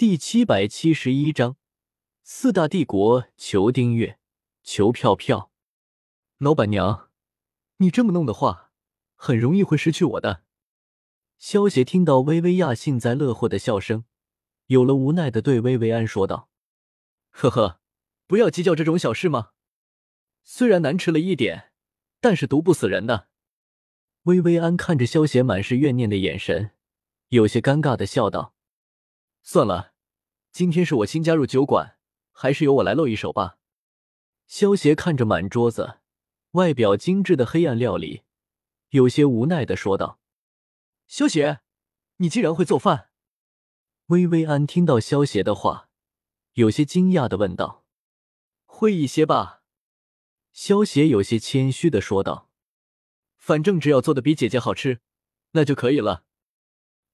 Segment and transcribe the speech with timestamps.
[0.00, 1.58] 第七百七十一章，
[2.22, 4.18] 四大帝国求订阅，
[4.62, 5.52] 求票票。
[6.38, 7.10] 老板娘，
[7.76, 8.72] 你这么弄的话，
[9.14, 10.42] 很容易会失去我的。
[11.36, 14.06] 萧协听到薇薇娅幸灾乐祸的笑声，
[14.68, 16.48] 有了无奈的对薇薇安说道
[17.28, 17.82] ：“呵呵，
[18.26, 19.50] 不要计较这种小事嘛。
[20.42, 21.72] 虽然难吃了一点，
[22.22, 23.28] 但是毒不死人的。”
[24.24, 26.70] 薇薇安看着萧协满是怨念的眼神，
[27.28, 28.54] 有些尴尬的笑道。
[29.42, 29.89] 算了，
[30.52, 31.96] 今天是我新加入酒馆，
[32.32, 33.58] 还是由我来露一手吧。
[34.46, 36.00] 萧协看着满桌子
[36.52, 38.22] 外表精致的黑暗料理，
[38.88, 40.18] 有些无奈的说道
[41.06, 41.60] ：“萧协，
[42.16, 43.10] 你竟然会做饭？”
[44.06, 45.88] 薇薇安听到萧协的话，
[46.54, 47.84] 有些惊讶的问道
[48.66, 49.62] ：“会一些吧？”
[50.52, 52.50] 萧协有些谦虚的说道
[53.38, 55.00] ：“反正只要做的比姐姐好吃，
[55.52, 56.24] 那就可以了。”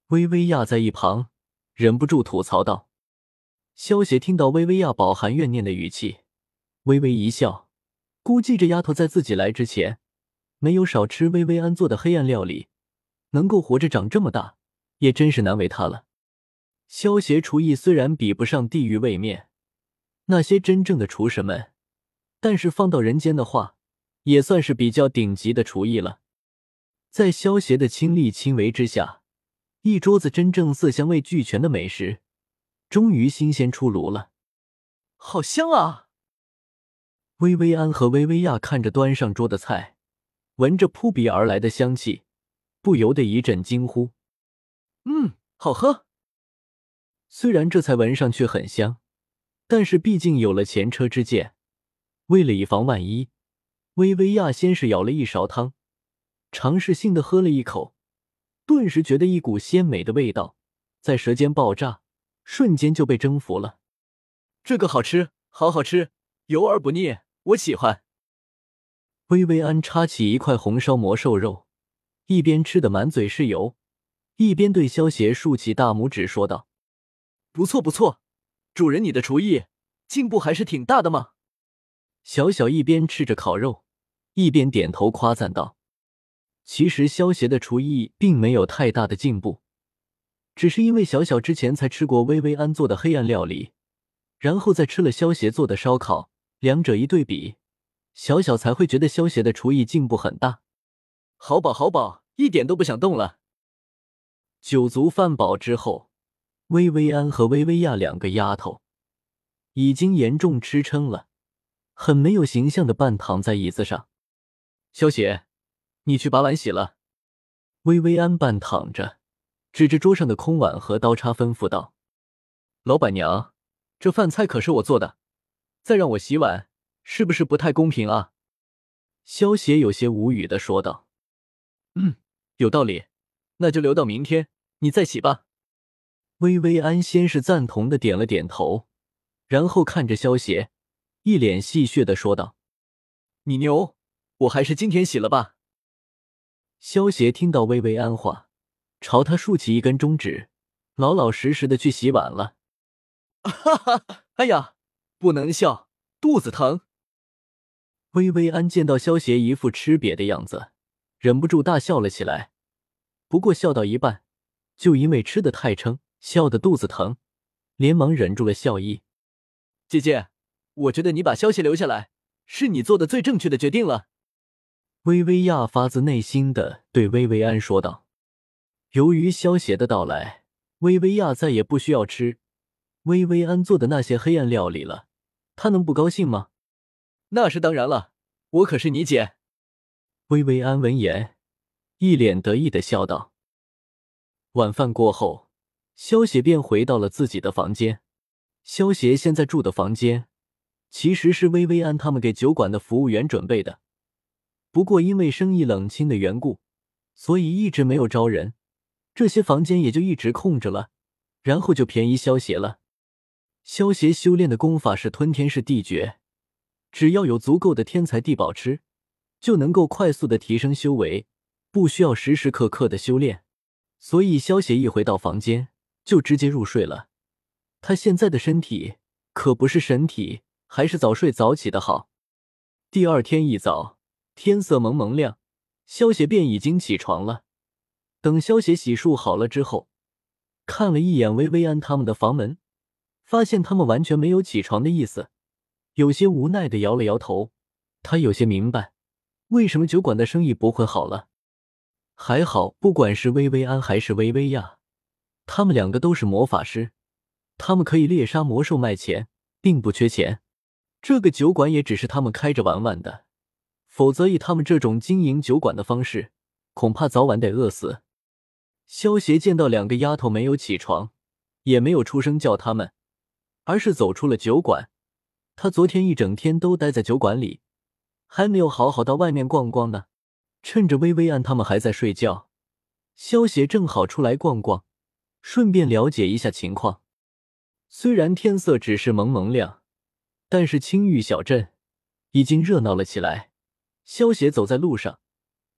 [0.08, 1.28] 薇薇亚在一旁。
[1.74, 2.88] 忍不住吐槽道
[3.76, 6.20] ：“萧协听到薇薇娅饱含怨念的语气，
[6.84, 7.68] 微微一笑，
[8.22, 9.98] 估计这丫头在自己来之前
[10.58, 12.68] 没有少吃薇薇安做的黑暗料理，
[13.32, 14.56] 能够活着长这么大，
[15.00, 16.06] 也真是难为她了。
[16.88, 19.48] 萧协厨艺虽然比不上地狱位面
[20.26, 21.72] 那些真正的厨神们，
[22.40, 23.76] 但是放到人间的话，
[24.22, 26.20] 也算是比较顶级的厨艺了。
[27.10, 29.20] 在萧协的亲力亲为之下。”
[29.82, 32.18] 一桌子真正色香味俱全的美食，
[32.88, 34.30] 终于新鲜出炉了，
[35.16, 36.08] 好香啊！
[37.38, 39.96] 薇薇安和薇薇亚看着端上桌的菜，
[40.56, 42.22] 闻着扑鼻而来的香气，
[42.80, 44.12] 不由得一阵惊呼
[45.04, 46.06] ：“嗯，好喝！”
[47.28, 48.98] 虽然这菜闻上去很香，
[49.66, 51.54] 但是毕竟有了前车之鉴，
[52.26, 53.28] 为了以防万一，
[53.94, 55.74] 薇薇亚先是舀了一勺汤，
[56.52, 57.94] 尝试性的喝了一口。
[58.64, 60.56] 顿时觉得一股鲜美的味道
[61.00, 62.00] 在舌尖爆炸，
[62.46, 63.80] 瞬间就被征服了。
[64.62, 66.12] 这个好吃，好好吃，
[66.46, 68.04] 油而不腻，我喜欢。
[69.26, 71.66] 薇薇安插起一块红烧魔兽肉，
[72.26, 73.76] 一边吃的满嘴是油，
[74.36, 76.68] 一边对萧协竖起大拇指说道
[77.50, 78.20] ：“不错不错，
[78.72, 79.64] 主人你的厨艺
[80.06, 81.30] 进步还是挺大的嘛。”
[82.22, 83.84] 小小一边吃着烤肉，
[84.34, 85.76] 一边点头夸赞道。
[86.64, 89.62] 其实萧协的厨艺并没有太大的进步，
[90.56, 93.72] 只是因为小小之前才吃过薇薇安做的黑暗料理，
[94.38, 97.56] 然后再吃了萧协做的烧烤，两者一对比，
[98.14, 100.62] 小小才会觉得萧协的厨艺进步很大。
[101.36, 103.38] 好饱好饱，一点都不想动了。
[104.62, 106.10] 酒足饭饱之后，
[106.68, 108.80] 薇薇安和薇薇亚两个丫头
[109.74, 111.28] 已经严重吃撑了，
[111.92, 114.08] 很没有形象的半躺在椅子上。
[114.92, 115.44] 萧协。
[116.08, 116.94] 你去把碗洗了。
[117.82, 119.15] 薇薇安半躺着，
[119.76, 121.92] 指着桌上的空碗和刀叉，吩咐道
[122.82, 123.52] ：“老板娘，
[123.98, 125.18] 这饭菜可是我做的，
[125.82, 126.70] 再让我洗碗，
[127.02, 128.32] 是不是不太公平啊？”
[129.26, 131.06] 萧协有些无语的说道
[131.94, 132.16] ：“嗯，
[132.56, 133.04] 有道理，
[133.58, 134.48] 那就留到明天
[134.78, 135.44] 你再洗吧。”
[136.40, 138.88] 薇薇安先是赞同的点了点头，
[139.46, 140.70] 然后看着萧协，
[141.24, 142.56] 一脸戏谑的说道
[143.44, 143.94] ：“你牛，
[144.38, 145.54] 我还是今天洗了吧。”
[146.80, 148.45] 萧协听到薇薇安话，
[149.00, 150.48] 朝他竖起一根中指，
[150.96, 152.56] 老老实实的去洗碗了。
[153.42, 154.74] 哈哈，哎呀，
[155.18, 155.88] 不能笑，
[156.20, 156.80] 肚子疼。
[158.12, 160.70] 薇薇安见到萧协一副吃瘪的样子，
[161.18, 162.50] 忍不住大笑了起来。
[163.28, 164.22] 不过笑到一半，
[164.76, 167.18] 就因为吃的太撑，笑得肚子疼，
[167.76, 169.02] 连忙忍住了笑意。
[169.88, 170.28] 姐姐，
[170.74, 172.10] 我觉得你把萧协留下来，
[172.46, 174.08] 是你做的最正确的决定了。
[175.02, 178.05] 薇薇亚发自内心的对薇薇安说道
[178.96, 180.44] ：“由于萧协的到来，
[180.78, 182.38] 薇薇娅再也不需要吃
[183.02, 185.06] 薇薇安做的那些黑暗料理了。
[185.54, 186.48] 她能不高兴吗？
[187.28, 188.12] 那是当然了，
[188.48, 189.34] 我可是你姐。”
[190.28, 191.36] 薇薇安闻言，
[191.98, 193.34] 一脸得意的笑道。
[194.52, 195.50] 晚饭过后，
[195.94, 198.00] 萧协便回到了自己的房间。
[198.64, 200.26] 萧协现在住的房间，
[200.88, 203.80] 其实是薇薇安他们给酒馆的服务员准备的。
[204.72, 206.60] 不过因为生意冷清的缘故，
[207.14, 208.54] 所以一直没有招人，
[209.16, 210.90] 这些房间也就一直空着了。
[211.42, 212.80] 然后就便宜萧协了。
[213.62, 216.18] 萧协修炼的功法是吞天噬地诀，
[216.90, 218.80] 只要有足够的天才地宝吃，
[219.40, 221.26] 就能够快速的提升修为，
[221.70, 223.44] 不需要时时刻刻的修炼。
[224.00, 225.68] 所以萧协一回到房间
[226.04, 227.08] 就直接入睡了。
[227.80, 228.96] 他现在的身体
[229.32, 232.10] 可不是神体，还是早睡早起的好。
[232.90, 233.96] 第二天一早。
[234.34, 235.38] 天色蒙蒙亮，
[235.86, 237.44] 萧协便已经起床了。
[238.26, 239.88] 等萧协洗漱好了之后，
[240.66, 242.58] 看了一眼薇薇安他们的房门，
[243.24, 245.28] 发现他们完全没有起床的意思，
[245.94, 247.52] 有些无奈的摇了摇头。
[248.02, 248.90] 他有些明白，
[249.50, 251.28] 为什么酒馆的生意不会好了。
[252.16, 254.78] 还好，不管是薇薇安还是薇薇亚，
[255.46, 256.90] 他们两个都是魔法师，
[257.56, 259.28] 他们可以猎杀魔兽卖钱，
[259.60, 260.40] 并不缺钱。
[261.00, 263.26] 这个酒馆也只是他们开着玩玩的，
[263.86, 266.32] 否则以他们这种经营酒馆的方式，
[266.74, 268.02] 恐怕早晚得饿死。
[268.86, 271.10] 萧协见到两个丫头没有起床，
[271.64, 272.92] 也没有出声叫他们，
[273.64, 274.88] 而是走出了酒馆。
[275.56, 277.60] 他昨天一整天都待在酒馆里。
[278.28, 280.06] 还没有好好到外面逛逛呢，
[280.62, 282.48] 趁着薇薇安他们还在睡觉，
[283.14, 284.84] 萧协正好出来逛逛，
[285.40, 287.02] 顺便了解一下情况。
[287.88, 289.82] 虽然天色只是蒙蒙亮，
[290.48, 291.72] 但是青玉小镇
[292.32, 293.52] 已经热闹了起来。
[294.04, 295.20] 萧协走在路上，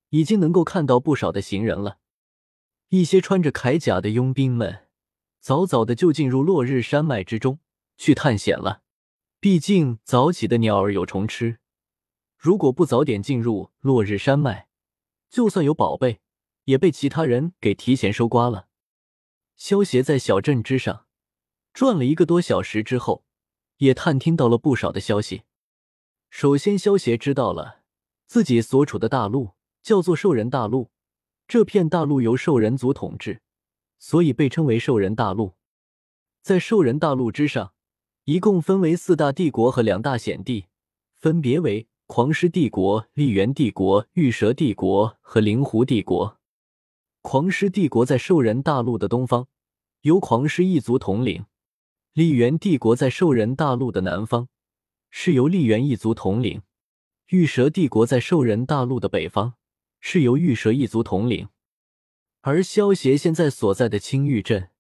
[0.09, 1.99] 已经能够看到不少的行人了。
[2.91, 4.87] 一些穿着铠甲的佣兵们，
[5.41, 7.59] 早早的就进入落日山脉之中
[7.99, 8.83] 去探险了。
[9.41, 11.59] 毕竟早起的鸟儿有虫吃。
[12.39, 14.69] 如果不早点进入落日山脉，
[15.29, 16.21] 就算有宝贝，
[16.65, 18.69] 也被其他人给提前收刮了。
[19.55, 21.05] 萧协在小镇之上
[21.75, 23.23] 转了一个多小时之后，
[23.77, 25.43] 也探听到了不少的消息。
[26.31, 27.83] 首先，萧协知道了
[28.27, 29.51] 自己所处的大陆
[29.83, 30.91] 叫做兽人大陆，
[31.49, 33.41] 这片大陆由兽人族统治，
[33.99, 35.55] 所以被称为兽人大陆。
[36.43, 37.73] 在兽人大陆之上，
[38.25, 40.67] 一共分为四大帝国和两大险地，
[41.17, 41.89] 分别为。
[42.07, 46.39] 狂狮帝国、力元帝国、玉蛇帝国和灵狐帝国。
[47.21, 49.47] 狂狮帝国在兽人大陆的东方，
[50.01, 51.43] 由狂狮一族统领；
[52.15, 54.49] 力元帝国在兽人大陆的南方，
[55.11, 56.61] 是由力元一族统领；
[57.27, 59.58] 玉蛇帝国在兽人大陆的北方，
[60.01, 61.49] 是由玉蛇一族统领。
[62.41, 64.71] 而萧协现在所在的青玉镇，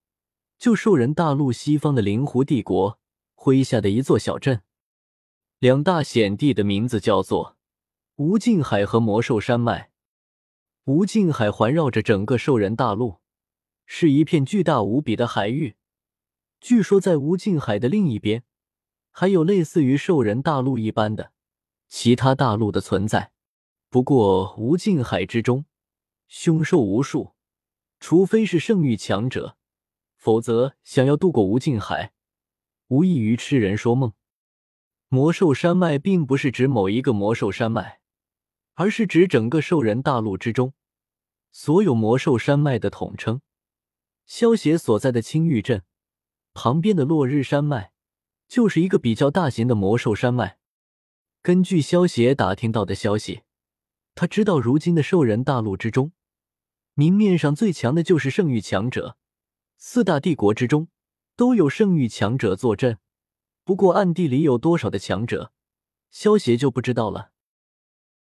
[0.58, 2.98] 就兽人大陆西方的灵狐帝国
[3.36, 4.62] 麾下的一座小镇。
[5.58, 7.56] 两大险地的名字叫做
[8.16, 9.90] 无尽海和魔兽山脉。
[10.84, 13.18] 无尽海环绕着整个兽人大陆，
[13.84, 15.76] 是一片巨大无比的海域。
[16.60, 18.42] 据说在无尽海的另一边，
[19.10, 21.32] 还有类似于兽人大陆一般的
[21.88, 23.32] 其他大陆的存在。
[23.90, 25.64] 不过无尽海之中，
[26.26, 27.34] 凶兽无数，
[28.00, 29.56] 除非是圣域强者，
[30.16, 32.12] 否则想要渡过无尽海，
[32.88, 34.12] 无异于痴人说梦。
[35.08, 38.00] 魔兽山脉并不是指某一个魔兽山脉，
[38.74, 40.74] 而是指整个兽人大陆之中
[41.50, 43.40] 所有魔兽山脉的统称。
[44.26, 45.82] 萧协所在的青玉镇
[46.52, 47.92] 旁边的落日山脉，
[48.46, 50.58] 就是一个比较大型的魔兽山脉。
[51.40, 53.44] 根据萧协打听到的消息，
[54.20, 56.10] 他知道如今的兽人大陆之中，
[56.94, 59.16] 明面上最强的就是圣域强者，
[59.76, 60.88] 四大帝国之中
[61.36, 62.98] 都有圣域强者坐镇。
[63.62, 65.52] 不过暗地里有多少的强者，
[66.10, 67.30] 萧协就不知道了。